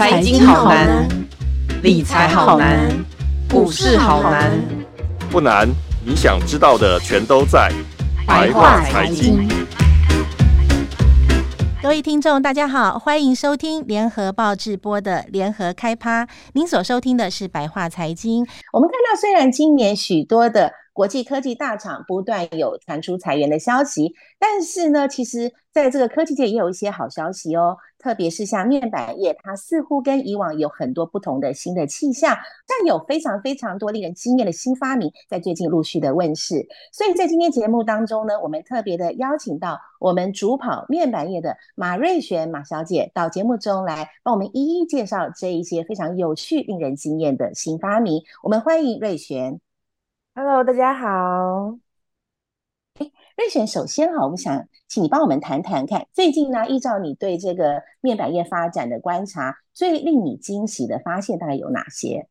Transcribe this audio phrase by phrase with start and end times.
[0.00, 1.06] 财经好难，
[1.82, 2.88] 理财好难，
[3.50, 4.50] 股市好难。
[5.30, 5.68] 不难，
[6.02, 7.70] 你想知道的全都在
[8.26, 9.46] 白话财经。
[11.82, 16.26] 各位听众，大家好，欢迎收听联合报直播的联合开趴。
[16.54, 18.46] 您所收听的是白话财经。
[18.72, 27.76] 我们看到，虽然今年许多的国际科技大厂不断有传出裁员的消息，但是呢，其实在这个科技界也有一些好消息哦。
[28.02, 32.34] 特别是像面板业，它似乎跟以往有很多不同的新的气象，
[32.66, 36.66] 但有非常非常多令人惊艳的新发明，在最近陆续的问世。
[36.92, 48.22] 所以在今天节目当中呢，我们特别的邀请到我们主跑面板业的马瑞璇马小姐到节目中来，帮我们一一介绍这一些非常有趣、令人惊艳的新发明。
[48.42, 49.60] 我们欢迎瑞璇。
[50.34, 51.89] Hello，大家好。
[53.40, 62.28] 瑞璇，首先哈，我们想请你帮我们谈谈看，最近呢，依照你对这个面板业发展的观察，最令你惊喜的发现大概有哪些？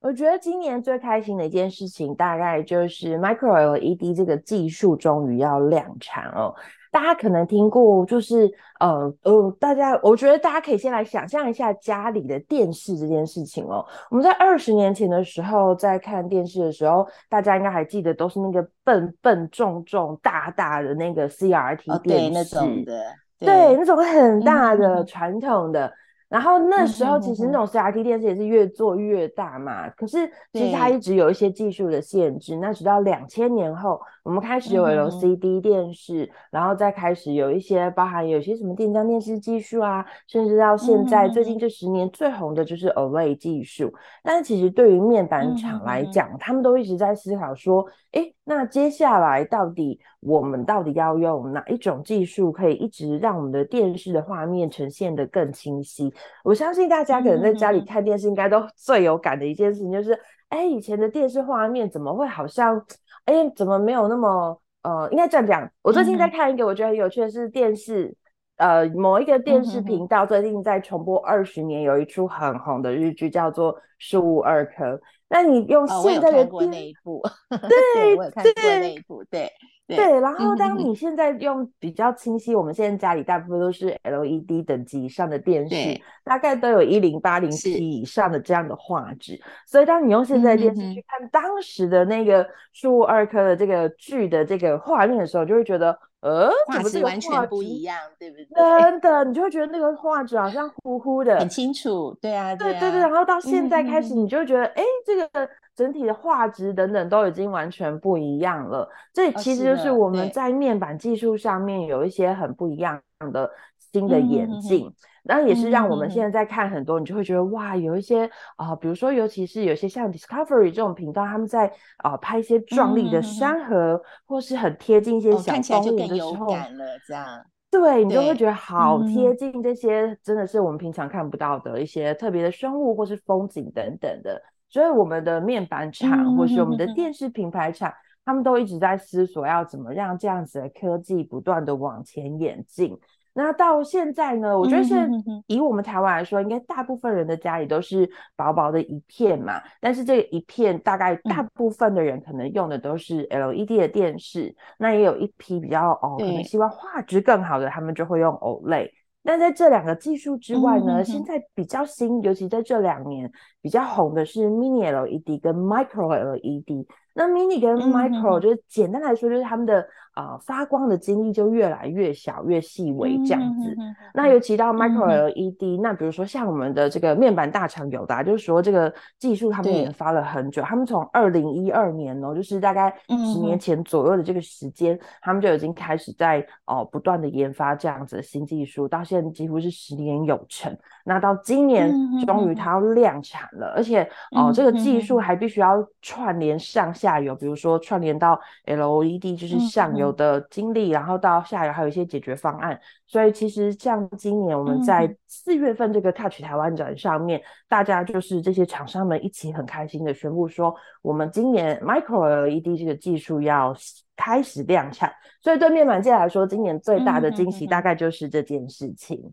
[0.00, 6.54] 我觉得今年最开心的一件事情，大概就是 Micro LED 这个技术终于要量产哦。
[6.94, 13.84] 大家可能听过，就是呃呃，大家我觉得大家可以先来想象一下家里的电视这件事情哦。
[14.10, 23.02] 我们在二十年前的时候，在看电视的时候，大家应该还记得，都是那个笨笨重重大大的那个 CRT 电视，哦、对那种的，
[23.40, 25.88] 对，对那种很大的传统的。
[25.88, 25.92] 嗯
[26.26, 32.56] 然后那时候其实那种 CRT 电视也是越做越大嘛，可是其实它一直有一些技术的限制。
[32.56, 43.92] 那直到两千年后，我们开始有 LCD 电视，然后再开始有一些包含有些什么电浆电视技术啊，甚至到现在最近这十年最红的就是 OLED 技术。
[44.22, 56.10] 但是其实对于面板厂来讲，他们都一直在思考说，哎那接下来到底我们到底要用哪一种技术，可以一直让我们的电视的画面呈现得更清晰？
[56.42, 60.12] 我相信大家可能在家里看电视，应该都 最有感的一件事情就是，
[60.48, 62.82] 哎、嗯，以前的电视画面怎么会好像，
[63.24, 64.60] 哎，怎么没有那么……
[64.82, 65.66] 呃，应该这样讲。
[65.80, 68.14] 我最近在看一个我觉得很有趣的是电视，
[68.56, 74.84] 呃，某一个电视频道最近在重播二十年有一出很红的日剧，叫做《十五二科》。
[75.26, 79.50] 那你用现在的 我有看过那一部，对，对，我有看过那一部，对
[79.86, 80.20] 对，对。
[80.20, 89.40] 然后当你现在用比较清晰，我们现在家里大部分都是 LED 等级以上的电视，大概都有一零八零 P 以上的这样的画质。
[89.66, 95.98] 所以当你用现在的电视去看当时的那个树屋二科的这个剧的这个画面的时候，就会觉得。
[96.24, 98.46] 呃，画质完全不一样，对不对？
[98.54, 102.16] 真的，你就会觉得那个画质好像糊糊的，很清楚。
[102.18, 103.00] 对啊，对啊，对对对。
[103.00, 105.28] 然后到现在开始，你就会觉得，哎、嗯，这个
[105.74, 108.88] 整体的画质等等都已经完全不一样了。
[109.12, 113.00] 这其实就是我们在面板技术上面有一些很不一样
[113.32, 113.50] 的
[113.92, 114.86] 新的演进。
[114.86, 114.94] 嗯
[115.26, 118.26] 那也是让我们现在在看很多，嗯、你就会觉得哇，有一些
[118.56, 127.24] 啊、呃，比如说，尤其是有些像 Discovery 这种频道，他们在啊、呃、拍一些壮丽的山河、嗯，或是很贴近一些小动物的时候，哦、感了，这样，
[127.70, 134.42] 对，你就会觉得好贴近这些，真的是我们平常看不到的一些特别的生物或是风景等等的。
[134.74, 142.98] 所以我们的面板厂、嗯、或是我们的电视品牌厂、嗯，他们都一直在思索要怎么让这样子的科技不断的往前演进。
[143.34, 145.08] 那到现在呢，我觉得是
[145.46, 149.62] 以我们台湾来说，应该大部分人的家里都是薄薄的一片嘛。
[149.80, 158.90] 但是这一片大概大部分的人可能用的都是 LED 的电视，那也有一批比较哦，可能希望画质更好的，他们就会用 OLED。
[159.24, 163.28] 那在这两个技术之外呢，现在比较新，尤其在这两年
[163.60, 166.86] 比较红的是 Mini LED 跟 Micro LED。
[167.14, 169.84] 那 Mini 跟 Micro 就是简单来说，就是他们的。
[170.14, 173.74] 啊、呃，发光的晶粒就越来越小、越细微这样子。
[173.78, 190.72] 嗯、那尤其到 Micro LED，、嗯、那比如说像我们的这个面板大厂友达，就是说这个技术他们研发了很久，他们从二零一二年哦，就是大概十年前左右的这个时间、嗯，他们就已经开始在哦、呃、不断的研发这样子的新技术，到现在几乎是十年有成。
[191.04, 191.92] 那到今年
[192.24, 200.03] 终于它要量产了，嗯、而且哦、呃、这个技术还必须要串联上下游，比如说串联到 LED 就是上游。
[200.04, 213.74] 有的经历，然后到下游还有一些解决方案，所以其实像今年我们在四月份这个 Touch 台湾展上面，嗯，大家就是这些厂商们一起很开心的宣布说，我们今年 Micro LED 这个技术要
[214.14, 219.32] 开始量产，所以对面板界来说，今年最大的惊喜大概就是这件事情。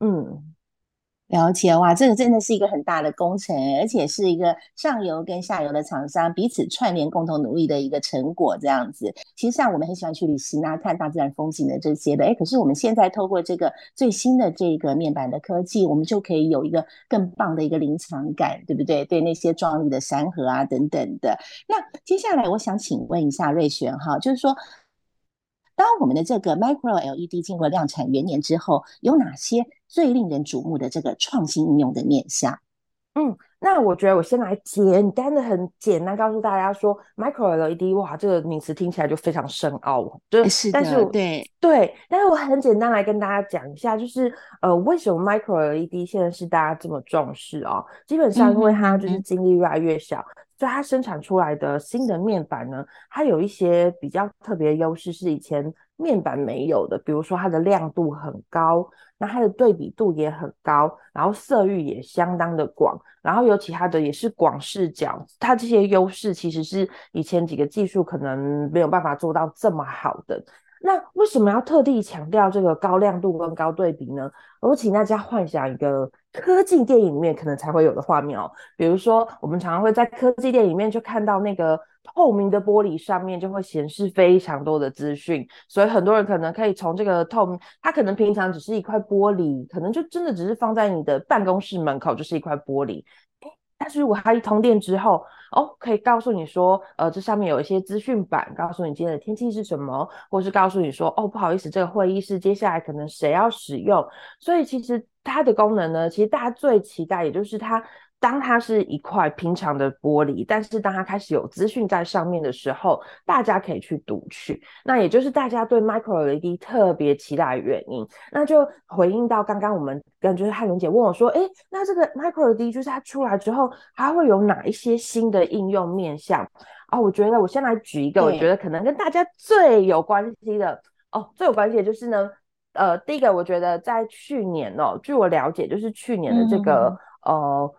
[0.00, 0.54] 嗯，
[1.28, 8.56] 了解哇，这个真的是一个很大的工程，而且是一个上游跟下游的厂商彼此串联、共同努力的一个成果。
[8.58, 19.04] 这样子，其实像我们很喜欢去旅行啊，看大自然风景的这些的，哎，可是我们现在透过这个最新的这个面板的科技，我们就可以有一个更棒的一个临场感，对不对？
[19.06, 21.36] 对那些壮丽的山河啊等等的。
[21.66, 24.54] 那接下来我想请问一下瑞璇哈，就是说。
[25.76, 32.58] 当我们的这个 Micro LED 进入量产元年之后，有哪些最令人瞩目的这个创新应用的面向？
[33.16, 44.32] 嗯，那我觉得我先来简单的、很简单告诉大家说，Micro LED，哇，这个名词听起来就非常深奥，就是，是但是对对，但是我很简单来跟大家讲一下，就是
[44.62, 47.84] 呃，为什么 Micro LED 现在是大家这么重视哦？
[48.06, 50.18] 基本上因为它就是晶粒越来越小。
[50.18, 56.98] 嗯嗯嗯所以它生产出来的新的面板呢，它有一些比较特别的优势，是以前面板没有的。
[57.04, 58.88] 比如说它的亮度很高，
[59.18, 70.42] 那它的对比度也很高，然后色域也相当的广，然后尤其它的也是广视角，它这些优势其实是以前几个技术可能没有办法做到这么好的。
[70.86, 74.30] 那为什么要特地强调这个高亮度跟高对比呢？
[74.60, 81.80] 我请大家幻想一个科技电影里面可能才会有的画面哦，比如说我们常常会在科技电影里面就看到那个
[82.14, 93.02] 透明的玻璃上面就会显示非常多的资讯，所以很多人可能可以从这个透明，它可能平常只是一块玻璃，可能就真的只是放在你的办公室门口就是一块玻璃。
[93.84, 95.22] 但是如果它一通电之后，
[95.52, 104.02] 哦，可以告诉你说，呃，这上面有一些资讯板，告诉你今天的天气是什么，或是告诉你说，哦，不好意思，这个会议室接下来可能谁要使用。
[104.40, 107.82] 所以其实它的功能呢，其实大家最期待，也就是它。
[108.20, 118.06] 当它是一块平常的玻璃，但是当它开始有资讯在上面的时候，大家可以去读取，那也就是大家对 Micro LED 特别期待的原因。
[118.32, 126.48] 那就回应到刚刚我们跟就是汉伦姐问我说，诶，那这个 Micro LED 就是它出来之后，它会有哪一些新的应用面向？
[126.92, 130.80] 哦，我觉得我先来举一个，我觉得可能跟大家最有关系的
[131.12, 132.30] 哦，最有关系的就是呢，
[132.74, 137.74] 呃，第一个我觉得在去年哦，据我了解，就是去年的这个、嗯、呃。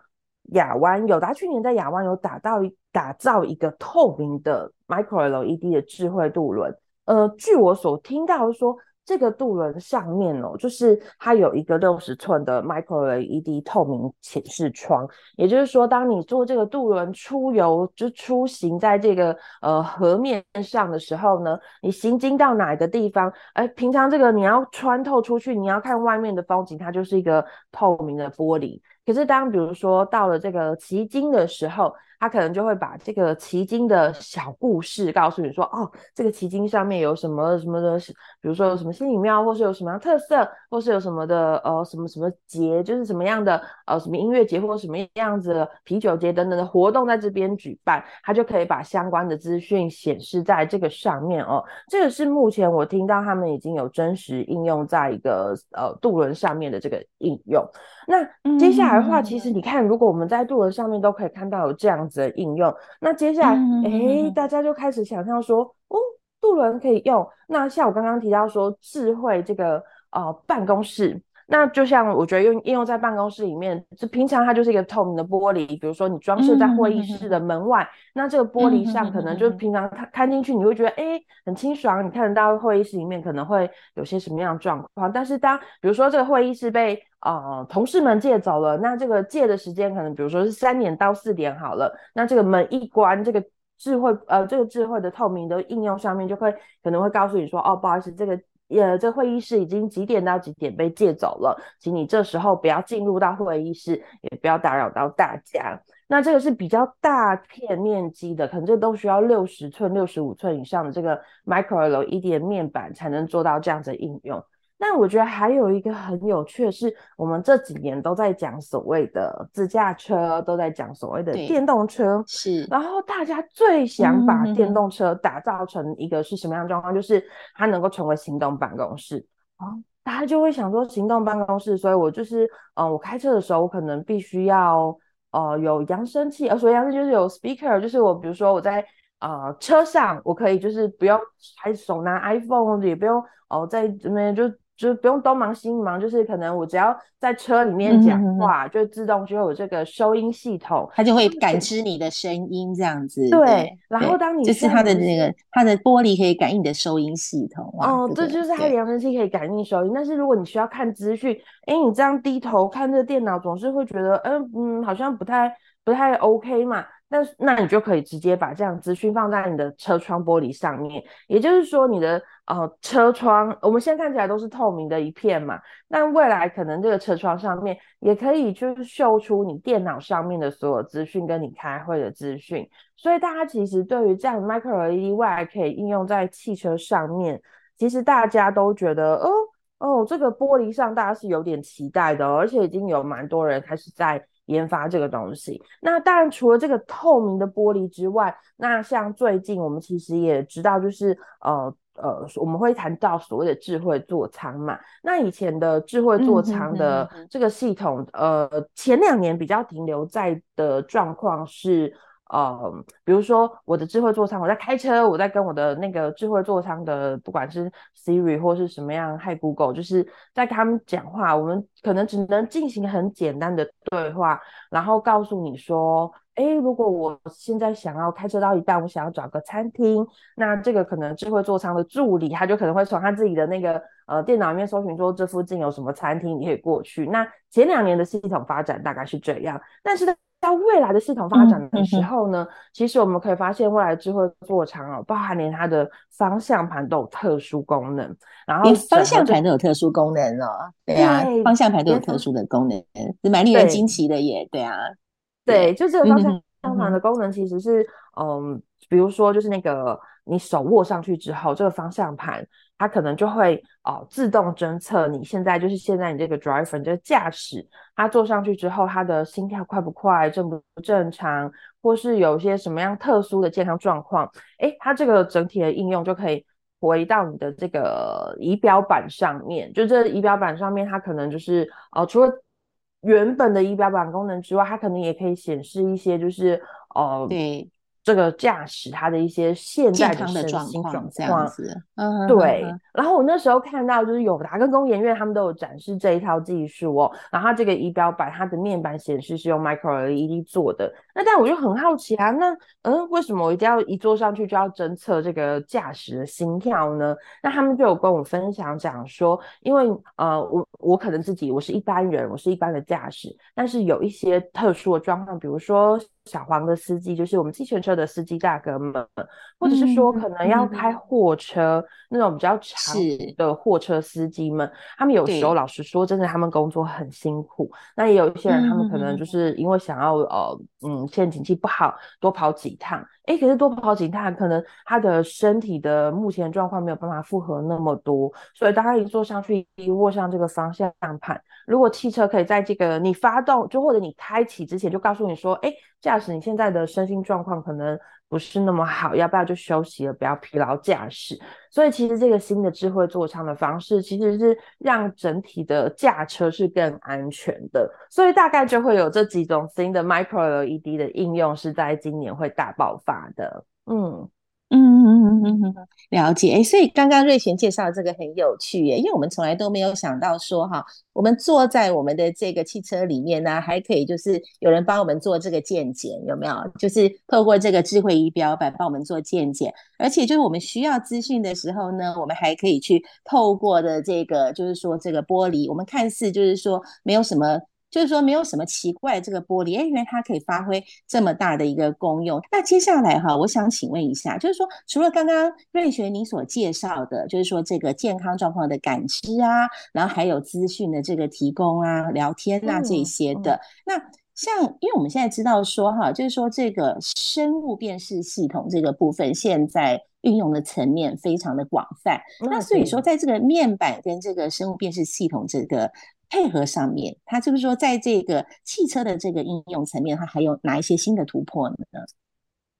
[0.50, 2.60] 亚湾有达去年在亚湾有打到
[2.92, 6.72] 打造一个透明的 Micro LED 的智慧渡轮，
[7.04, 8.76] 呃，据我所听到说，
[9.06, 28.80] 这个渡轮上面哦，就是它有一个六十寸的 Micro LED 透明显示窗，也就是说，当你坐这个渡轮出游就出行在这个呃河面上的时候呢，你行经到哪个地方，哎，平常这个你要穿透出去，你要看外面的风景，它就是一个透明的玻璃。
[29.06, 37.98] 可是当比如说到了这个奇经的时候，他可能就会把这个奇经的小故事告诉你说，哦，这个奇经上面有什么什么的，
[38.40, 51.62] 比如说有什么星宇庙，或是有什么样特色，或是有什么的呃什么什么节，就是什么样的呃什么音乐节或者什么样子的啤酒节等等的活动在这边举办，他就可以把相关的资讯显示在这个上面哦。
[51.88, 57.64] 这个是目前我听到他们已经有真实应用在一个呃渡轮上面的这个应用。
[58.08, 58.24] 那
[58.58, 65.98] 接下来的话，其实你看，如果我们在渡轮上面都可以看到有这样子的应用，那接下来，哎、欸，大家就开始想象说，哦，
[66.40, 67.26] 渡轮可以用。
[67.48, 71.20] 那像我刚刚提到说，智慧这个呃办公室。
[71.48, 85.12] 那就像我觉得用应用在办公室里面，就平常它就是一个透明的玻璃，比如说你装饰在会议室的门外，嗯、那这个玻璃上可能就平常看看进去，你会觉得哎、欸、很清爽，你看得到会议室里面可能会有些什么样的状况。
[85.12, 93.40] 但是当比如说这个会议室被呃同事们借走了，那这个借的时间可能比如说是三点到四点好了，那这个门一关，这个
[93.78, 98.36] 智慧呃这个智慧的透明的应用上面就会可能会告诉你说，哦不好意思这个。
[98.68, 105.80] 也，这会议室已经几点到几点被借走了，请你这时候不要进入到会议室，也不要打扰到大家。
[106.08, 114.44] 那这个是比较大片面积的，可能这都需要六十寸、六十五寸以上的这个 Micro LED 的面板才能做到这样子的应用。
[114.78, 122.64] 那我觉得还有一个很有趣的是，我们这几年都在讲所谓的自驾车，都在讲所谓的电动车，是。
[122.64, 126.92] 然后大家最想把电动车打造成一个是什么样的状况？
[126.92, 129.72] 嗯、就是它能够成为行动办公室啊，
[130.04, 134.94] 大家就会想说行动办公室，所以我就是嗯、呃，我开车的时候，我可能必须要
[135.30, 138.84] 呃有扬声器，呃，所以扬声就是有 speaker，就是我比如说我在。
[139.18, 141.18] 呃，车上我可以就是不用
[141.56, 143.18] 还手拿 iPhone，也不用
[143.48, 144.44] 哦，在那边就
[144.76, 153.28] 就是不用东忙西忙，就是可能我只要在车里面讲话，嗯、就自动就有这个收音系统，它就会感知你的声音这样子。
[153.30, 157.64] 对，对然后当你就是它的那个它的玻璃可以感应你的收音系统。
[157.80, 159.92] 哦，这就是它的扬声器可以感应收音。
[159.94, 161.34] 但是如果你需要看资讯，
[161.66, 165.50] 哎，你这样低头看这个电脑，总是会觉得，嗯嗯，好像不太
[165.86, 166.84] 不太 OK 嘛。
[167.08, 187.40] 那那你就可以直接把这样资讯放在你的车窗玻璃上面，也就是说你的呃车窗，我们现在看起来都是透明的一片嘛，那未来可能这个车窗上面也可以就是秀出你电脑上面的所有资讯跟你开会的资讯，所以大家其实对于这样 Micro LED 未来可以应用在汽车上面，
[187.78, 189.30] 其实大家都觉得哦
[189.78, 194.26] 哦这个玻璃上大家是有点期待的，而且已经有蛮多人开始在。
[194.46, 204.78] 研发这个东西，那当然除了这个透明的玻璃之外，那像最近我们其实也知道，就是呃呃，我们会谈到所谓的智慧座舱嘛。
[205.02, 211.92] 那以前的智慧座舱的这个系统，嗯嗯嗯呃，前两年比较停留在的状况是。
[212.28, 220.04] 呃，比如说我的智慧座舱，我在开车，我在跟我的那个智慧座舱的，不管是 Siri 或是什么样，Hi Google，就是
[220.34, 224.40] 在跟他们讲话，我们可能只能进行很简单的对话，
[224.70, 230.04] 然后告诉你说，哎，如果我现在想要开车到一半，我想要找个餐厅，
[230.34, 237.06] 那这个可能智慧座舱的助理，他就可能会从他自己的那个呃电脑里面搜寻说，这附近有什么餐厅，你可以过去。
[237.06, 240.12] 那前两年的系统发展大概是这样，但是呢。
[240.40, 248.14] 在未来的系统发展的时候呢，嗯嗯、其实我们可以发现，未来智慧座舱哦，包含连它的方向盘都有特殊功能，
[248.46, 250.46] 然后连方向盘都有特殊功能哦。
[250.84, 252.80] 对啊，对方向盘都有特殊的功能，
[253.30, 254.46] 蛮令人惊奇的耶。
[254.52, 254.78] 对，对啊，
[255.44, 256.40] 对，就这个方向
[256.74, 257.86] 盘的功能其实是，
[258.18, 262.46] 嗯，比如说就是那个你手握上去之后，这个方向盘。
[262.78, 276.44] 它可能就会哦自动侦测你现在就是现在你这个 driver 这个驾驶，他坐上去之后，他的心跳快不快，正不正常，或是有一些什么样特殊的健康状况，诶，它这个整体的应用就可以
[276.78, 279.72] 回到你的这个仪表板上面。
[279.72, 282.30] 就这仪表板上面，它可能就是哦，除了
[283.06, 286.60] 原本的仪表板功能之外，它可能也可以显示一些就是
[286.94, 287.70] 呃对。
[288.06, 292.64] 这个驾驶他的一些现在的身心状况，这样子，嗯，对。
[292.94, 297.10] 然后我那时候看到，就是友达跟工研院他们都有展示这一套技术哦。
[297.32, 300.94] 然后它这个仪表板，它的面板显示是用 Micro LED 做的。
[301.16, 307.12] 那但我就很好奇啊，那嗯，为什么我一定要一坐上去就要侦测这个驾驶的心跳呢？
[307.42, 309.84] 那他们就有跟我分享讲说，因为
[310.14, 315.98] 呃，我我可能自己我是一般人，我是一般的驾驶，但是有一些特殊的状况，比如说。
[316.26, 318.92] 小黄的司机就是我们计程车的司机大哥们，
[319.58, 322.94] 或者是说可能要开货车、嗯、那种比较长
[323.36, 327.70] 的货车司机们，他们有时候老实说，真的他们工作很辛苦。
[327.96, 333.04] 那也有一些人，他们可能就是因为想要呃嗯，现在经济不好，多跑几趟。
[333.26, 351.38] 哎，可是多跑几趟，可能他的身体的目前状况没有办法负荷那么多，所以当他一坐上去，一握上这个方向盘，如果汽车可以在这个你发动就或者你开启之前就告诉你说，哎，驾驶你现在的身心状况可能不是那么好，要不要就休息了，不要疲劳驾驶。
[351.70, 357.90] 所以其实这个新的智慧座舱的方式，其实是让整体的驾车是更安全的。
[358.10, 363.64] 所以大概就会有这几种新的 Micro LED 的应用是在今年会大爆发的。
[363.86, 364.28] 嗯。
[364.70, 365.74] 嗯嗯嗯嗯嗯，
[366.10, 366.52] 了解。
[366.52, 376.54] 哎，所以刚刚瑞璇介绍这个很有趣耶，因为我们从来都没有想到说哈，我们坐在我们的这个汽车里面呢，还可以就是有人帮我们做这个鉴检，有没有？
[376.80, 387.60] 就是透过这个智慧仪表板帮我们做鉴检，而且就是我们需要资讯的时候呢，我们还可以去透过的这个就是说这个玻璃，我们看似就是说没有什么。
[387.96, 392.38] 就是说没有什么奇怪，这个玻璃，哎，原来它可以发挥这么大的一个功用。
[392.52, 412.20] 那接下来哈，我想请问一下，就是说除了刚刚瑞雪你所介绍的，就是说这个健康状况的感知啊，然后还有资讯的这个提供啊、聊天啊这些的，嗯嗯、那像因为我们现在知道说哈，就是说这个生物辨识系统这个部分，现在运用的层面非常的广泛。
[412.44, 415.90] 嗯、那所以说，在这个面板跟这个生物辨识系统这个。
[416.28, 421.76] 配合上面，它就是说，在这个汽车的这个应用层面，它还有哪一些新的突破呢？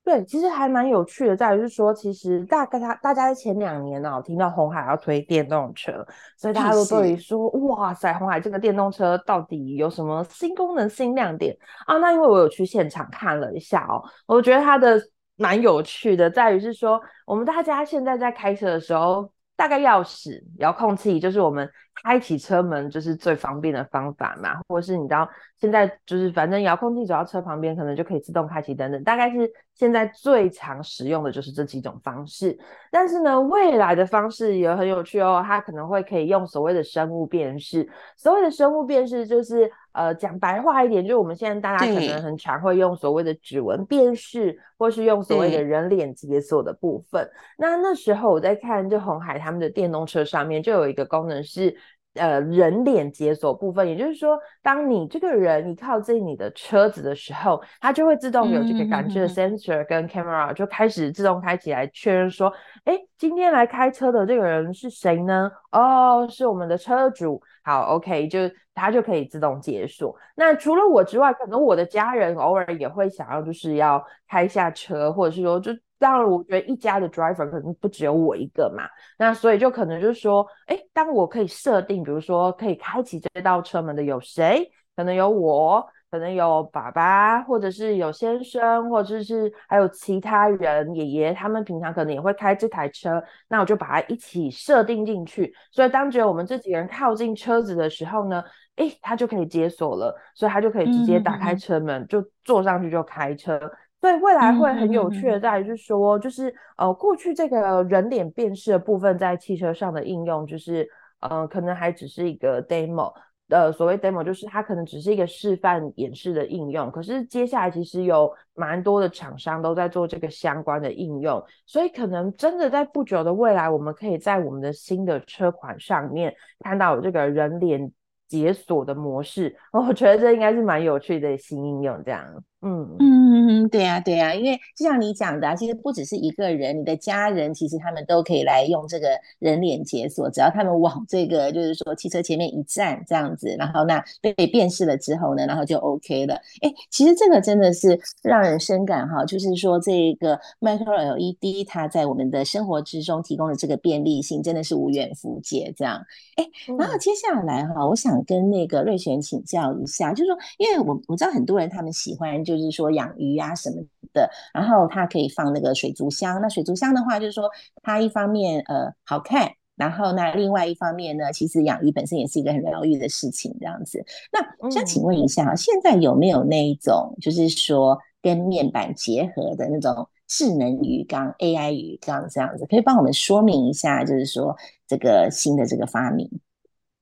[0.03, 6.05] 对，其实还蛮有趣的，在于是说，其实大概他大家在前两年呢、哦，听到红海要推电动车，
[6.37, 11.53] 所以大家都对于说，哇塞，红海这个电动车到底有什么新功能、新亮点
[11.85, 11.97] 啊？
[11.97, 14.97] 那因为我有去现场看了一下哦，我觉得它的
[15.35, 19.29] 蛮有趣的，在于是说，我们大家现在在开车的时候。
[19.57, 21.67] 大概钥匙、遥控器就是我们
[22.03, 25.27] 开启车门就是最方便的方法嘛，或者是你知道
[25.59, 32.57] 现在就是反正遥控器走到车旁边，可能就可以自动开启等等，大概是现在最常使用的就是这几种方式。
[32.91, 37.87] 但是呢，未来的方式也很有趣哦，它可能会可以用所谓的生物辨识。
[38.15, 47.27] 所谓的生物辨识就是呃讲白话一点，就是我们现在大家可能很常会用所谓的指纹辨识，或是用所谓的人脸解锁的部分。
[47.57, 51.75] 那那时候我在看就红海他们的电动车上面就有一个功能是。
[52.17, 62.51] 呃，人脸解锁部分，也就是说，当你这个人你靠近你的车子的时候，它就会自动有这个感知的 sensor 跟 camera 就开始自动开起来，确认说，
[62.85, 65.51] 哎，今天来开车的这个人是谁呢？
[65.71, 67.41] 哦，是我们的车主。
[67.67, 68.39] 好，OK，就
[68.73, 70.15] 它就可以自动解锁。
[70.35, 75.71] 那除了我之外，可能我的家人偶尔也会想要，就是要开下车，或者是说就。
[75.99, 78.83] 当然，我觉得一家的 driver 可能不只有我一个嘛，
[79.17, 84.71] 那所以就可能就是说，哎，当我可以设定，比如说可以开启这道车门的有谁？
[84.95, 95.53] 可能有我，可能有爸爸，或者是有先生，或者是还有其他人，爷爷他们平常可能也会开这台车，那我就把它一起设定进去。
[95.71, 98.43] 所以当只有我们这几个人靠近车子的时候呢，
[98.77, 103.59] 诶，他就可以解锁了，所以他就可以直接打开车门，嗯、就坐上去就开车。
[103.99, 110.87] 所以未来会很有趣的，在于就是说，就是呃，过去这个人脸辨识的部分在汽车上的应用，就是
[111.19, 113.11] 呃，可能还只是一个 demo，
[113.49, 116.91] 呃，所谓 demo 就是它可能只是一个示范演示的应用。
[116.91, 127.91] 可是接下来其实有蛮多的厂商都在做这个相关的应用，所以可能真的在不久的未来，我们可以在我们的新的车款上面看到这个人脸
[128.27, 129.55] 解锁的模式。
[129.71, 132.25] 我觉得这应该是蛮有趣的新应用，这样。
[132.61, 146.33] 嗯嗯，对呀、啊、对呀、啊，因为就像你讲的、啊，其实不只是一个人，你的家人其实他们都可以来用这个人脸解锁，只要他们往这个就是说汽车前面一站这样子，然后那被辨识了之后呢，然后就 OK 了。
[146.61, 155.71] 哎，其实这个真的是让人深感哈，就是说这个 Micro LED 它在我们的生活之中提供的这个便利性真的是无远弗届。
[155.77, 156.03] 这样，
[156.37, 156.45] 哎，
[156.75, 162.46] 然后接下来哈，我想跟那个瑞璇请教一下，就是说，因为我我知道很多人他们喜欢。
[162.47, 163.75] 就是说养鱼啊什么
[164.13, 166.41] 的，然后它可以放那个水族箱。
[166.41, 167.49] 那水族箱的话，就是说
[167.83, 174.03] 它一方面呃好看，然后那另外一方面呢，其实养鱼本身也是一个很疗愈的事情，这样子。
[174.31, 182.65] 那想请问一下，嗯、现在有没有那一种就是说跟面板结合的那种智能鱼缸 AI 鱼缸这样子？
[182.65, 184.55] 可以帮我们说明一下，就是说
[184.87, 186.29] 这个新的这个发明。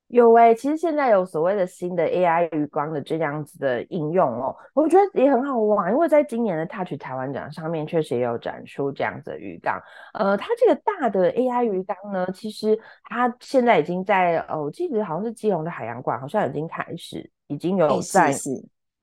[0.08, 9.82] 有诶、欸，其实现在有所谓的新的 AI 鱼缸的这样子的应用哦，我觉得也很好玩，因为在今年的 Touch 台湾展上面确实也有展出这样子的鱼缸。
[10.14, 18.40] 呃，它这个大的 AI 鱼缸呢，其实它现在已经在呃，我记得好像是基隆的海洋馆，好像已经开始已经有在、欸、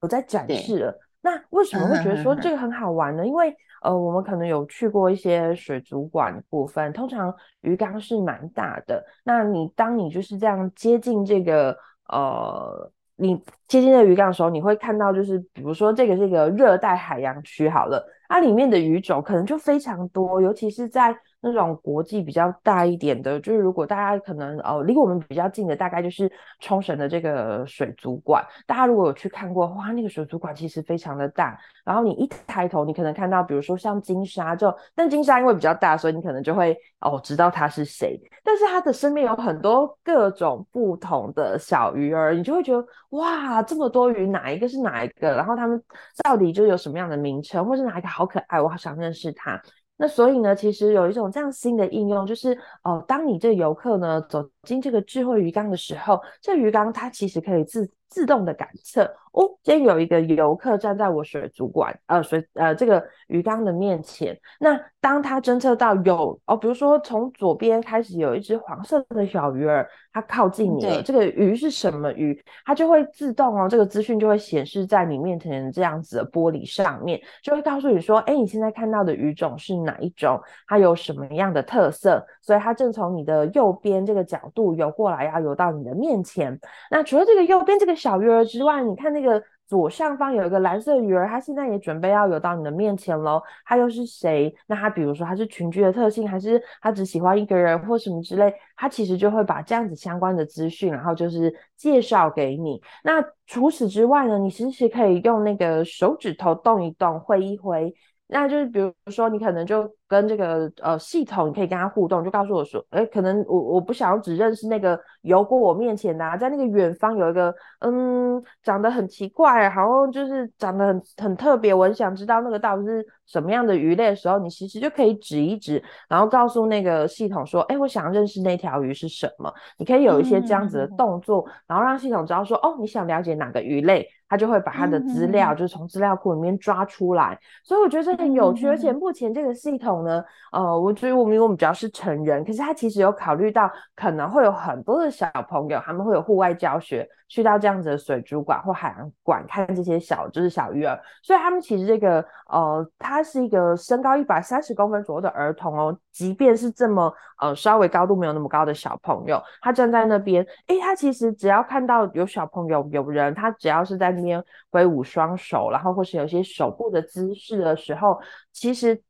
[0.02, 0.98] 有在展示了。
[1.22, 3.26] 那为什么会觉得说这个很好玩呢？
[3.26, 9.04] 因为呃，我们可能有去过一些水族馆的部分，通常鱼缸是蛮大的。
[9.24, 11.76] 那你当你就是这样接近这个
[12.08, 21.16] 呃，你接近这个鱼缸的时候，你会看到就是比如说这个是一个热带海洋区好了，它里面的鱼种可能就非常多，尤其是在。
[21.44, 28.44] 那种国际比较大一点的，就是如果大家可能哦离我们比较近的，大概就是冲绳的这个水族馆。
[28.64, 31.58] 大家如果有去看过，哇，那个水族馆其实非常的大。
[31.84, 38.16] 然后你一抬头，你可能看到，比如说像金鲨，就但金鲨因为比较大，所以你可能就会哦知道它是谁。
[38.44, 45.34] 但是它的身边有很多各种不同的小鱼儿，你就会觉得哇，这么多鱼，哪一个是哪一个？
[45.34, 45.82] 然后它们
[46.22, 49.60] 到底就有什么样的名称，或是哪一个好好可爱，我好想认识他。
[49.96, 69.88] 那所以呢，其实有一种这样新的应用，就是哦、当你这个游客呢走进这个智慧鱼缸的时候，这鱼缸它其实可以自自动的感测哦，今天有一个游客站在我水族馆呃水呃这个鱼缸的面前，那当他侦测到有哦，比如说从左边开始有一只黄色的小鱼儿。
[70.14, 72.38] 它靠近你了，这个鱼是什么鱼？
[72.66, 80.38] 它就会自动哦，这个资讯就会显示在你面前这样子的玻璃上面，就会告诉你说，哎，你现在看到的鱼种是哪一种？
[80.68, 82.22] 它有什么样的特色？
[82.42, 86.60] 所以它正从你的右边这个角度游过来，要游到你的面前。
[86.90, 89.42] 那除了这个右边这个小鱼儿之外，你看那个。
[89.68, 93.42] 左上方有一个蓝色鱼儿，它现在也准备要游到你的面前喽。
[93.64, 94.54] 它又是谁？
[94.66, 98.52] 那它比如说它是群居的特性，还是它只喜欢一个人或什么之类？
[98.76, 102.82] 它其实就会把这样子相关的资讯，然后就是介绍给你。
[103.02, 107.94] 那除此之外呢，你其实可以用那个手指头动一动，挥一挥。
[108.26, 134.06] 那就是比如说你可能就跟这个呃系统，你可以跟他互动，就告诉我说，哎，可能我我不想要只认识那个游过我面前的，啊，在那个远方有一个嗯长得很奇怪，好像就是长得很很特别，我很想知道那个到底是什么样的鱼类的时候，你其实就可以指一指，然后告诉那个系统说，哎，我想要认识那条鱼是什么，你可以有一些这样子的动作，嗯、然后让系统知道说，哦，你想了解哪个鱼类。
[134.32, 138.66] 他就会把他的资料，就是从资料库里面抓出来，所以我觉得这很有趣。
[138.66, 164.22] 而且目前这个系统呢，呃，我觉得我们因为我们主要是成人，可是他其实有考虑到可能会有很多的小朋友，他们会有户外教学，去到这样子的水族馆或海洋馆看这些小，就是小鱼儿，所以他们其实这个呃，他是一个身高一百三十公分左右的儿童哦，即便是这么呃稍微高度没有那么高的小朋友，他站在那边，诶，他其实只要看到有小朋友有人，他只要是在那。
[164.22, 168.16] 边挥舞双手，然后或是有些手部的姿势的时候，
[168.52, 169.02] 其实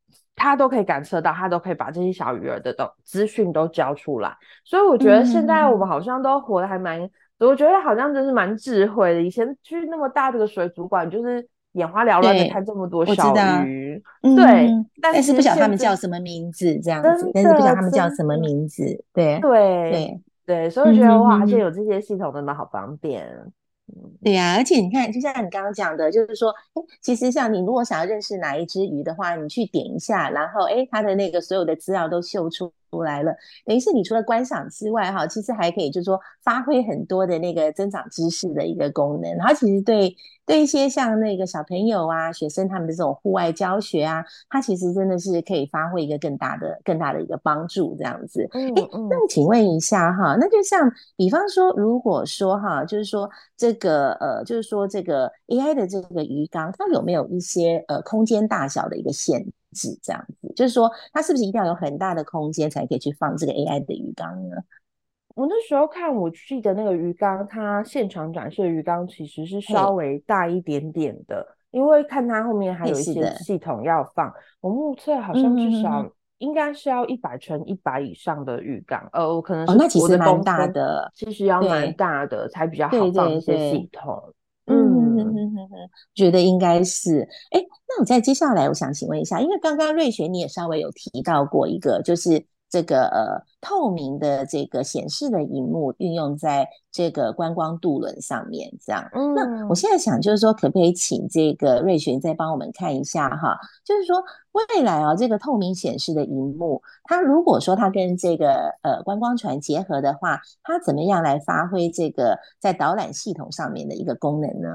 [0.43, 4.37] 他都可以感测到，他都可以把这些小鱼儿的都资讯都交出来。
[4.65, 9.23] 所以我觉得现在我们好像都活得还蛮，嗯、我觉得好像真是蛮智慧的。
[9.23, 13.33] 以前去那么大这个水族馆，就是眼花缭乱的看这么多小
[13.65, 18.83] 鱼，对，嗯、但，但是不晓得他们叫什么名字这样子，但是不晓得他们叫什么名字，
[19.15, 23.29] 对对对对，所以我觉得哇，而且有这些系统真的好方便。
[24.23, 32.73] 对呀、而且你看，就像你刚刚讲的，就是说，哎，其实像你如果想要认识哪一只鱼的话，你去点一下，然后，哎，它的那个所有的资料都秀出。
[32.93, 39.35] 出来了，等于是你除了观赏之外，哈，其实还可以就是说发挥很多的那个增长知识的一个功能。
[39.35, 48.47] 然后其实对对一些像那个小朋友啊、学生他们的这种户外教学啊，它其实真的是可以发挥一个更大的、更大的一个帮助，这样子。
[48.53, 59.47] 嗯，嗯，那请问一下哈，那就像比方说，如果说哈，就是说这个呃，就是说这个 AI 的这个鱼缸，它有没有一些呃空间大小的一个限
[60.03, 64.57] 这样子，就是说，它是不是一定要有很大的空间才可以去放这个 AI 的鱼缸呢？
[65.35, 74.31] 我那时候看，我记得那个鱼缸，它现场展示的鱼缸其实是稍微大一点点的，因为看它后面还有一些系统要放。
[74.61, 76.07] 我目测好像至少
[76.37, 84.23] 应该是要一百乘一百以上的鱼缸，呃，我可能是、哦、那其实蛮大的，其实要蛮大的才比较好放一些系统。
[84.67, 87.29] 嗯，觉得应该是。
[87.51, 92.47] 哎，那我在接下来，我想请问一下，因为刚刚瑞雪你也稍微有提到过一个，就是。
[92.73, 99.07] 这个呃透明的这个显示的荧幕运用在这个观光渡轮上面，这样。
[99.13, 103.59] 嗯，那我现在想就是说，可不可以请这个瑞璇再帮我们看一下哈？
[103.85, 114.69] 就是说未来啊，这个透明显示的荧幕，它如果说它跟这个呃观光船结合的话，它怎么样来发挥这个在导览系统上面的一个功能呢？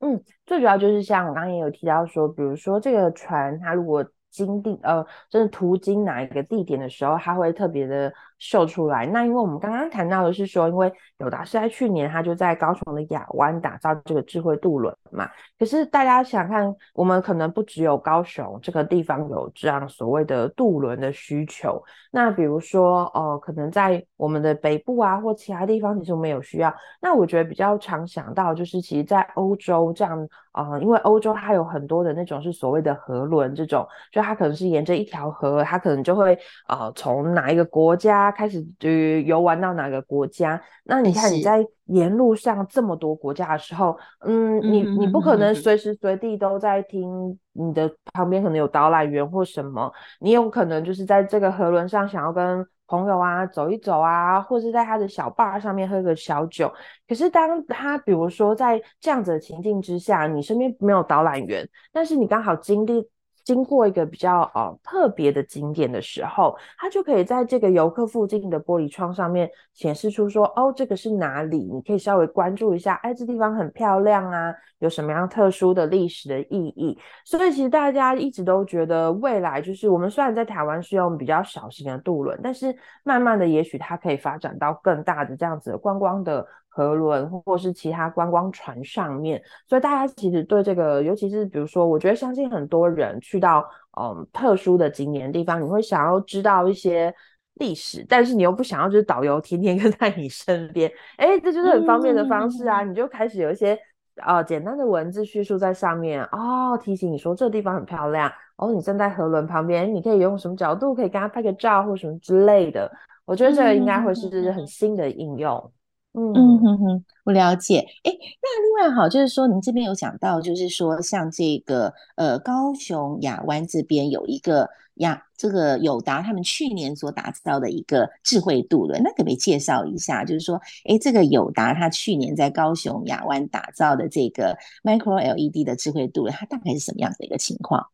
[0.00, 8.12] 嗯，最主要就是像我刚刚也有提到说，比如说这个船它如果经地呃，就是途经哪一个地点的时候，他会特别的
[8.42, 9.06] 秀出来。
[9.06, 15.30] 那因为我们刚刚谈到的是说，因为友达是在去年，他就在高雄的亚湾打造这个智慧渡轮嘛。
[15.56, 21.80] 可是大家想看，我们可能不只有高雄这个地方有这样所谓的渡轮的需求。
[22.10, 26.74] 那比如说，呃，可能在我们的北部啊，或其他地方，其实我们有需要。
[27.00, 30.28] 那我觉得比较常想到就是，其实，在欧洲这样。
[30.52, 38.90] 啊、呃，因为欧洲它有很多的那种是所谓的河轮，这种就它可能是沿着一条河，它可能就会呃从哪一个国家开始呃
[39.20, 40.60] 游玩到哪个国家。
[40.82, 52.66] 那你看你在沿路上这么多国家的时候，嗯，你你不可能随时随地都在听，你的旁边可能有导览员或什么，你有可能就是在这个河轮上想要跟。
[52.88, 56.70] 朋友啊，走一走啊，或是在他的小坝上面喝个小酒。
[57.08, 63.08] 可是当他比如说在这样子的情境之下，你身边没有导览员，但是你刚好经历。
[63.44, 71.58] 经过一个比较呃特别的景点的时候，它就可以在这个游客附近的玻璃窗上面显示出说，哦，这个是哪里？
[71.72, 76.98] 你可以稍微关注一下，哎，这地方很漂亮啊，有什么样特殊的历史的意义？
[77.24, 86.46] 所以其实大家一直都觉得，未来就是我们虽然在台湾是用比较小型的渡轮，但是慢慢的，也许它可以发展到更大的这样子的观光的。
[86.74, 93.62] 河轮或是其他观光船上面，所以大家其实对这个，尤其是比如说，我觉得相信很多人去到
[94.00, 97.14] 嗯特殊的景点的地方，你会想要知道一些
[97.56, 102.82] 历史，但是你又不想要就是导游天天 跟在你身边，哎，这就是很方便的方式啊！
[102.82, 103.78] 嗯、你就开始有一些
[104.16, 106.24] 呃简单的文字叙述在上面。
[106.32, 112.90] 哦，提醒你说这个地方很漂亮哦，你站在河轮旁边，你可以用什么角度可以跟他拍个照或什么之类的，
[113.26, 115.72] 我觉得这个应该会是很新的应用。
[116.14, 117.78] 嗯嗯哼哼，我了解。
[118.02, 130.22] 哎，那另外好，就是说您这边有讲到，就是说像这个呃高雄亚湾这边有一个亚这个友达他们去年所打造的一个智慧渡轮，那可不可以介绍一下？
[130.22, 137.86] 就是说，哎，这个友达他去年在高雄亚湾打造的这个 Micro LED 的智慧渡轮，它大概是什么样的一个情况？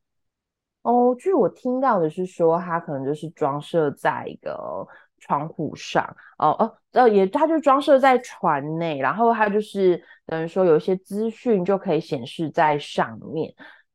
[0.83, 4.85] 哦，据我听到的是说，它可能就是装设在一个。
[5.19, 6.17] 窗户上。
[6.39, 13.53] 哦哦，呃也，它就装设在船内，然后它就是等于说有一些资讯就可以显示在上面，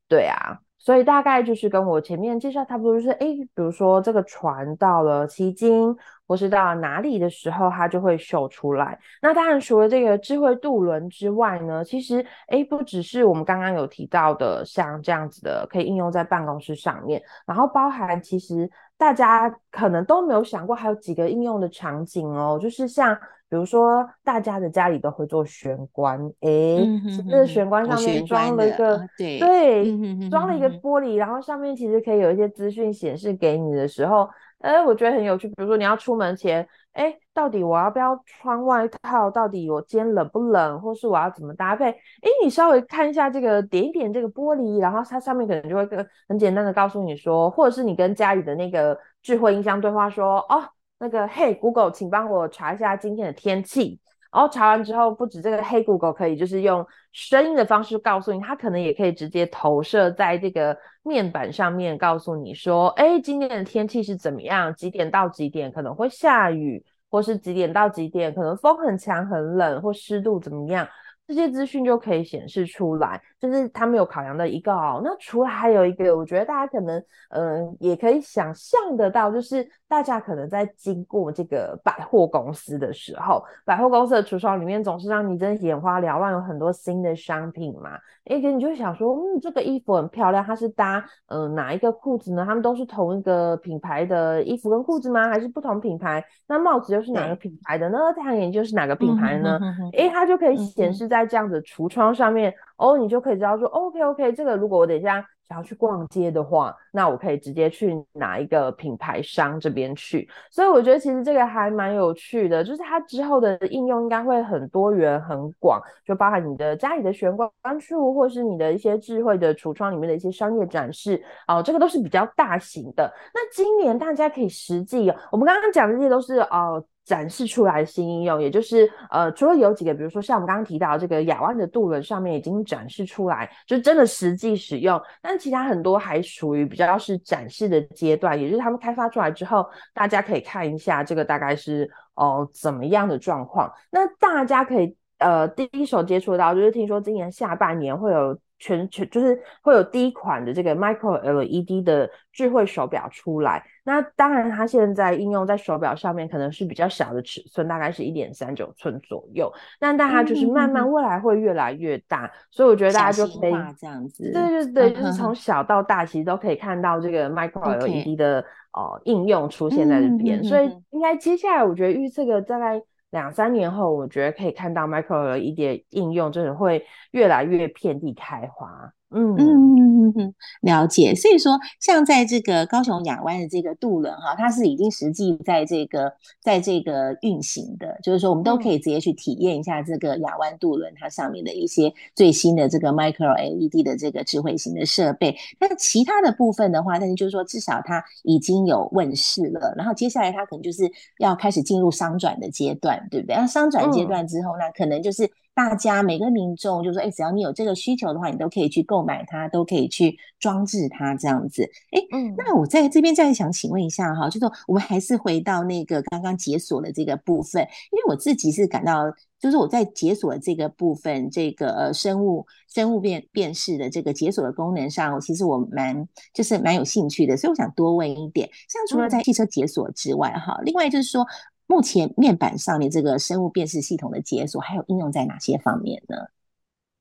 [0.08, 5.96] 对啊，所以大概就是跟我前面介绍差不多，就是哎，比如说这个船到了旗津
[6.28, 8.98] 或是到哪里的时候，它就会秀出来。
[9.22, 18.70] 那当然除了这个智慧渡轮之外呢，其实哎，不只是我们刚刚有提到的像这样子的可以应用在办公室上面，然后包含其实。
[18.96, 23.14] 大家可能都没有想过，还有几个应用的场景哦，就是像
[23.50, 34.30] 比如说，大家的家里都会做玄关，诶，这个玄关上面装了一个，对对，装了一个玻璃，然后上面其实可以有一些资讯显示给你的时候。
[34.64, 35.46] 哎，我觉得很有趣。
[35.50, 39.30] 比如说，你要出门前，哎，到底我要不要穿外套？
[39.30, 40.80] 到底我今天冷不冷？
[40.82, 41.90] 或是我要怎么搭配？
[41.90, 50.64] 哎，你稍微看一下这个，点一点这个玻璃，然后它上面可能就会跟很简单的告诉你说，或者是你跟家里的那个智慧音箱对话说，哦，
[50.98, 54.00] 那个嘿，Google，请帮我查一下今天的天气。
[54.34, 64.74] 然后查完之后，不止这个黑 Google 可以，就是用声音的方式告诉你，它可能也可以直接投射在这个面板上面，告诉你说，哎，今天的天气是怎么样？
[64.74, 70.88] 几点到几点可能会下雨，或是几点到几点可能风很强、很冷，或湿度怎么样？
[71.28, 75.02] 这些资讯就可以显示出来，就是他们有考量的一个哦。
[75.04, 76.98] 那除了还有一个，我觉得大家可能
[77.30, 87.98] 嗯、呃、也可以想象得到，就是大家可能在经过这个百货公司的时候，百货公司的橱窗里面总是让你真的眼花缭乱，有很多新的商品嘛。
[88.26, 92.46] 诶，可你就想说，嗯，这个衣服很漂亮，它是搭嗯、呃、哪一个裤子呢？
[92.46, 95.30] 他们都是同一个品牌的衣服跟裤子吗？
[95.30, 96.24] 还是不同品牌？
[96.48, 97.98] 那帽子又是哪个品牌的呢？
[98.16, 99.60] 太阳眼镜又是哪个品牌呢？
[99.94, 101.14] 诶，它就可以显示在。
[101.14, 110.28] 在这样子橱窗上面哦，你就可以知道说，OK OK，这个如果我等一下想要去逛街的话，那我可以直接去哪一个品牌商这边去。
[110.50, 123.14] 所以我觉得其实这个还蛮有趣的，就是它之后的应用应该会很多元、很广，就包含你的家里的玄关处，或是你的一些智慧的橱窗里面的一些商业展示哦，这个都是比较大型的。
[123.34, 126.84] 那今年大家可以实际哦，我们刚刚讲的这些都是哦。
[127.06, 143.72] 展示出来新应用，也就是呃，除了有几个，比如说像我们刚刚提到这个亚湾的渡轮上面已经展示出来，就真的实际使用，但其他很多还属于比较是展示的阶段，也就是他们开发出来之后，大家可以看一下这个大概是哦、怎么样的状况。
[143.92, 148.38] 那大家可以呃第一手接触到，就是听说今年下半年会有。
[148.64, 172.82] 全全就是会有第一款的这个 Micro LED 的智慧手表出来，那当然它现在应用在手表上面可能是比较小的尺寸，大概是一点三九寸左右，但但它就是慢慢未来会越来越大，嗯、所以我觉得大家就可以这样子，对对对，嗯、就是从小到大其实都可以看到这个 Micro LED 的.呃应用出现在这边，嗯、所以应该接下来我觉得预测个大概。
[173.14, 178.92] 两三年后，我觉得可以看到 Micro 的一点应用真的会越来越遍地开花。
[179.14, 181.14] 嗯嗯嗯嗯，了解。
[181.16, 195.36] 所以说，像在这个高雄亚湾的这个渡轮哈，它是已经实际在这个在这个运行的，就是说我们都可以直接去体验一下这个亚湾渡轮它上面的一些最新的这个 Micro LED 的这个智慧型的设备。
[195.60, 203.36] 但其他的部分的话，但是就是说至少它已经有问世了，然后接下来它可能就是要开始进入商转的阶段，对不对？
[203.36, 205.30] 那商转阶段之后，那可能就是。
[205.56, 217.62] 大家每个民众就说：“哎，只要你有这个需求的话，你都可以去购买它，都可以去装置它，这样子。”哎，嗯，那我在这边再想请问一下哈，就是说我们还是回到那个刚刚解锁的这个部分，
[217.92, 219.04] 因为我自己是感到，
[219.40, 231.24] 就是我在解锁的这个部分，这个呃生物生物辨辨识的这个解锁的功能上，其实我蛮就是蛮有兴趣的，所以我想多问一点，像除了在汽车解锁之外，哈，另外就是说。
[231.74, 236.18] 目前面板上面这个生物辨识系统的解锁，还有应用在哪些方面呢？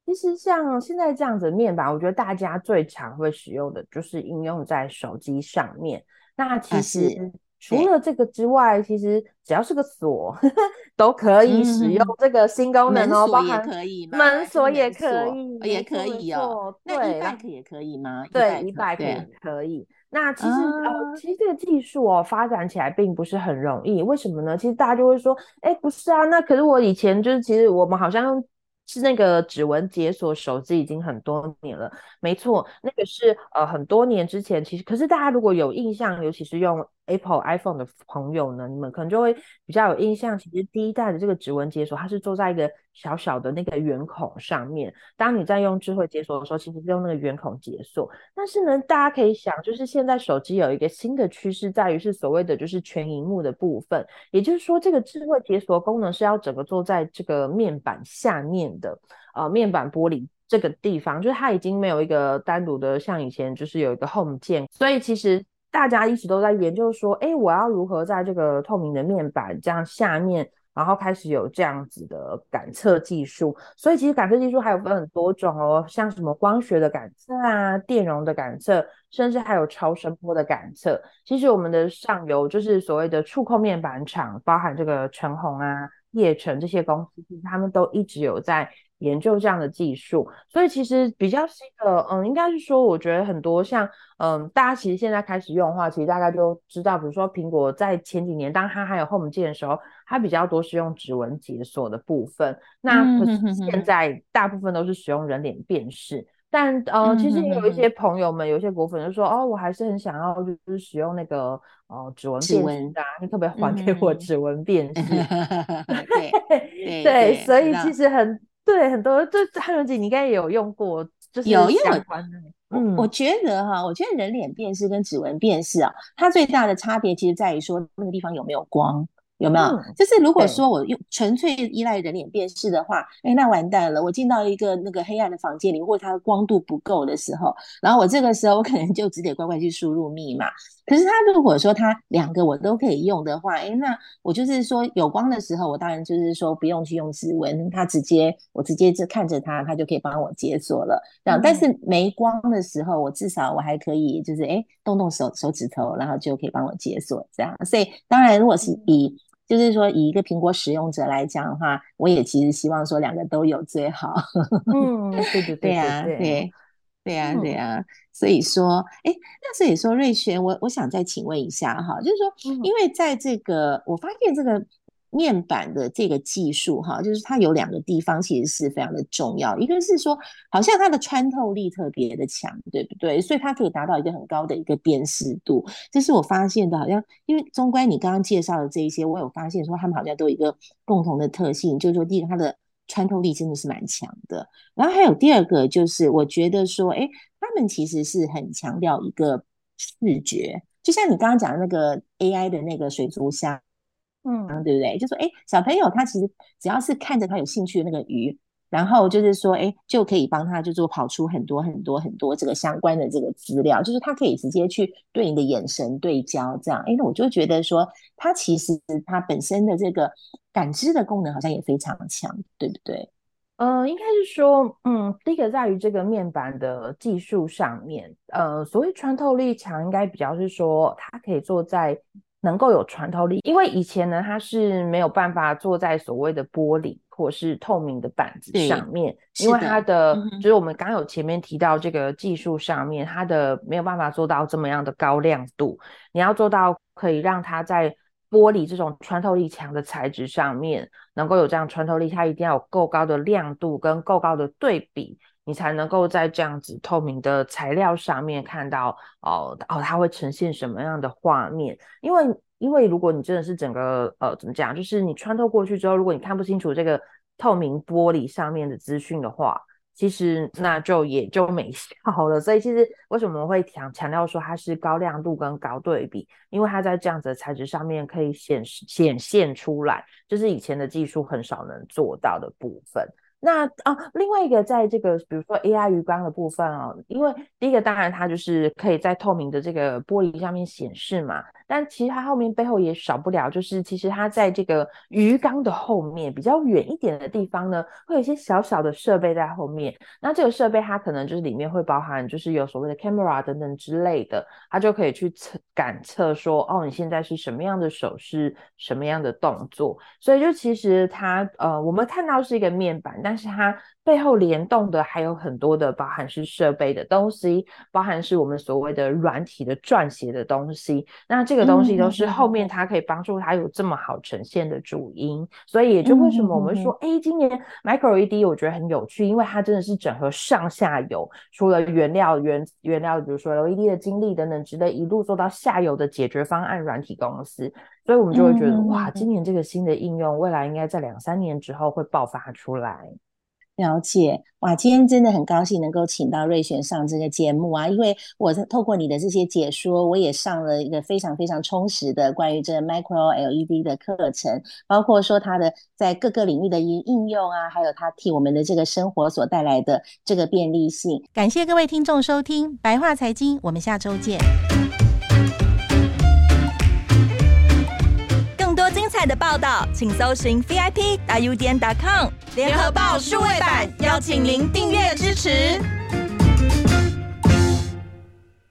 [0.06, 6.02] 其实像现在这样子的面板，我觉得大家最常会使用的就是应用在手机上面。
[6.37, 7.30] 那其实
[7.61, 10.35] 除了这个之外，其实只要是个锁
[10.96, 13.26] 都可以使用这个新功能哦。
[13.26, 14.18] 门锁也可以吗？
[14.18, 16.74] 门锁也可以，也可以哦。
[16.82, 18.24] 那 e-bike 也可以吗？
[18.32, 19.87] 对，e-bike 也可以。
[20.12, 21.11] 那其实、uh...
[21.11, 24.57] 呃，其实这个技术哦发展起来并不是很容易，为什么呢？
[24.57, 28.40] 其实大家就会说，哎，不是啊，那可是我以前就是，其实我们好像。
[28.85, 39.35] 是那个指纹解锁手机已经很多年了，没错，那个是呃很多年之前，其实可是大家如果有印象，尤其是用 Apple iPhone 的朋友呢，你们可能就会
[39.67, 40.38] 比较有印象。
[40.38, 44.93] 其实第一代的这个指纹解锁，它是坐在一个小小的那个圆孔上面。
[45.17, 48.09] 当你在用智慧解锁的时候，其实是用那个圆孔解锁。
[48.35, 54.07] 但是呢，大家可以想，就是现在手机有一个新的趋势，在于是所谓的就是全荧幕的部分。
[54.31, 58.97] 也就是说，这个智慧解锁功能是要整个坐在这个面板下面的，
[59.35, 65.45] 呃，面板玻璃这个地方，就是它已经没有一个单独的像以前就是有一个 Home 键，所以其实。
[65.72, 73.56] 大家一直都在研究说，哎，我要如何在这个透明的面板这样下面，然后开始有这样子的感测技术。
[73.76, 81.02] 所以其实感测技术还有分很多种哦，像什么光学的感测啊、电容的感测，甚至还有超声波的感测。
[81.24, 88.68] 其实我们的上游就是所谓的触控面板厂，包含这个承鸿啊、业成这些公司，其实他们都一直有在。
[89.03, 93.88] 研究这样的技术，所以其实比较新的，嗯，应该是说，我觉得很多像，
[94.19, 102.57] 嗯，大家其实现在开始用的话，其实大概就知道，比如说苹果在前几年，当它还有 Home 键的时候，它比较多是用指纹解锁的部分。
[102.81, 106.19] 那可是现在大部分都是使用人脸辨识。
[106.19, 114.95] 嗯、但呃，其实有一些朋友们，有一些果粉就说，哦，我还是很想要就是使用那个呃指纹辨识啊，你可不可以还给我指纹辨识？
[116.07, 118.41] 对 对，所以其实很。
[118.64, 122.38] 对，很多这汉文姐你应该也有用过，就是有相关的。
[122.70, 129.07] 嗯，我觉得哈，我觉得人脸辨识跟指纹辨识啊，它最大的差别其实在于说那个地方有没有光。
[129.38, 129.66] 有没有？
[129.96, 134.01] 就是如果说我用纯粹依赖人脸辨识的话，哎，那完蛋了。
[134.01, 140.46] 我进到一个那个黑暗的房间里，或者它的光度不够的时候，然后我这个时候我可能就只得乖乖去输入密码。
[140.87, 151.01] 可是他如果说他两个我都可以用的话，哎，那我就是说有光的时候，我当然就是说不用去用指纹，它直接我直接就看着它，它就可以帮我解锁了。
[151.25, 157.55] 这样，但是没光的时候，我至少我还可以就是哎动动手手指头，然后就可以帮我解锁这样。
[157.64, 159.16] 所以当然如果是以
[159.47, 164.14] 就是说，以一个苹果使用者来讲的话，我也其实希望说两个都有最好。
[164.73, 166.51] 嗯，对对对 对啊，对
[167.05, 167.85] 对啊对啊。
[168.12, 169.12] 所以说，哎，
[169.43, 174.65] 那所以说瑞璇，我我想再请问一下哈，就是说，因为在这个，我发现这个。
[175.15, 180.19] 面板的这个技术哈，就是它有两个地方其实是非常的重要，一个是说
[180.51, 183.21] 好像它的穿透力特别的强，对不对？
[183.21, 185.67] 所以它可以达到一个很高的一个辨识度。
[185.91, 192.57] 这是我发现的，好像因为中观你刚刚介绍的这一些，我有发现说他们好像都有一个共同的特性，就是说第一个它的
[192.92, 197.09] 穿透力真的是蛮强的，然后还有第二个就是我觉得说，哎，
[197.40, 199.44] 他们其实是很强调一个
[199.78, 203.61] 视觉，就像你刚刚讲的那个 AI 的那个水族箱。
[204.24, 204.96] 嗯，对不对？
[204.98, 208.38] 就说，哎，小朋友他其实只要是看着他有兴趣的那个鱼，
[208.72, 218.72] 然后就是说，哎，就可以帮他就做跑出很多很多很多这个相关的这个资料，就是他可以直接去对你的眼神对焦，这样，哎，那我就觉得说，他其实
[219.04, 220.11] 他本身的这个
[220.54, 223.11] 感知的功能好像也非常强，对不对？
[223.58, 231.96] 呃，应该是说，嗯，第一个在于这个面板的技术上面，呃，所谓穿透力强，应该比较是说它可以做在。
[232.44, 245.79] 能够有穿透力，因为以前呢，它是没有办法坐在所谓的玻璃或是透明的板子上面，因为它的、嗯、就是我们刚有前面提到这个技术上面，它的没有办法做到这么样的高亮度。
[246.12, 247.94] 你要做到可以让它在
[248.31, 255.18] 玻璃这种穿透力强的材质上面能够有这样穿透力，它一定要有够高的亮度跟够高的对比。
[255.44, 261.77] 你才能够在这样子透明的材料上面看到哦哦，它会呈现什么样的画面？
[262.01, 262.22] 因为
[262.62, 267.01] 因为如果你真的是整个呃怎么讲，就是你穿透过去之后，如果你看不清楚这个
[267.37, 269.61] 透明玻璃上面的资讯的话，
[269.96, 272.40] 其实那就也就没效了。
[272.40, 276.29] 所以其实为什么我们会强强调说它是高亮度跟高对比？
[276.51, 283.05] 因为它在这样子的材质上面可以显示显现出来，就是以前的技术很少能做到的部分。
[283.44, 291.42] 那啊，另外一个在这个比如说 AI 鱼缸的部分哦，因为第一个当然它就是可以在透明的这个玻璃上面显示嘛。
[291.72, 299.94] 但其实它后面背后也少不了，就是其实它在这个鱼缸的后面比较远一点的地方呢，会有一些小小的设备在后面。
[300.20, 309.96] 那这个设备它可能就是里面会包含，就是有所谓的 camera 等等之类的，它就可以去测感测说，哦，你现在是什么样的手势，什么样的动作。
[310.20, 321.06] 所以就其实它呃，我们看到是一个面板，但是它背后联动的还有很多的，包含是设备的东西，包含是我们所谓的软体的撰写的东西。
[321.29, 325.46] 那这个东西都是后面它可以帮助它有这么好呈现的主因。
[325.67, 327.50] 所以也就为什么我们说，哎、欸，今年
[327.85, 337.73] Micro LED 我觉得很有趣，因为它真的是整合上下游，除了原料原原料，比如说 LED 的晶粒等等，值得一路做到下游的解决方案软体公司。
[338.04, 342.98] 所以我们就会觉得，哇，今年这个新的应用，未来应该在两三年之后会爆发出来。
[343.77, 361.25] 了解，哇，今天真的很高兴能够请到瑞璇上这个节目啊，因为我透过你的这些解说，我也上了一个非常非常充实的关于这个 Micro LED 的课程，包括说它的在各个领域的应应用啊，还有它替我们的这个生活所带来的这个便利性。
[361.33, 364.38] 感谢各位听众收听白话财经，我们下周见。
[369.27, 375.81] 的报道，请搜寻 VIP 大 U 点 com 联合报数位版，邀请您订阅支持。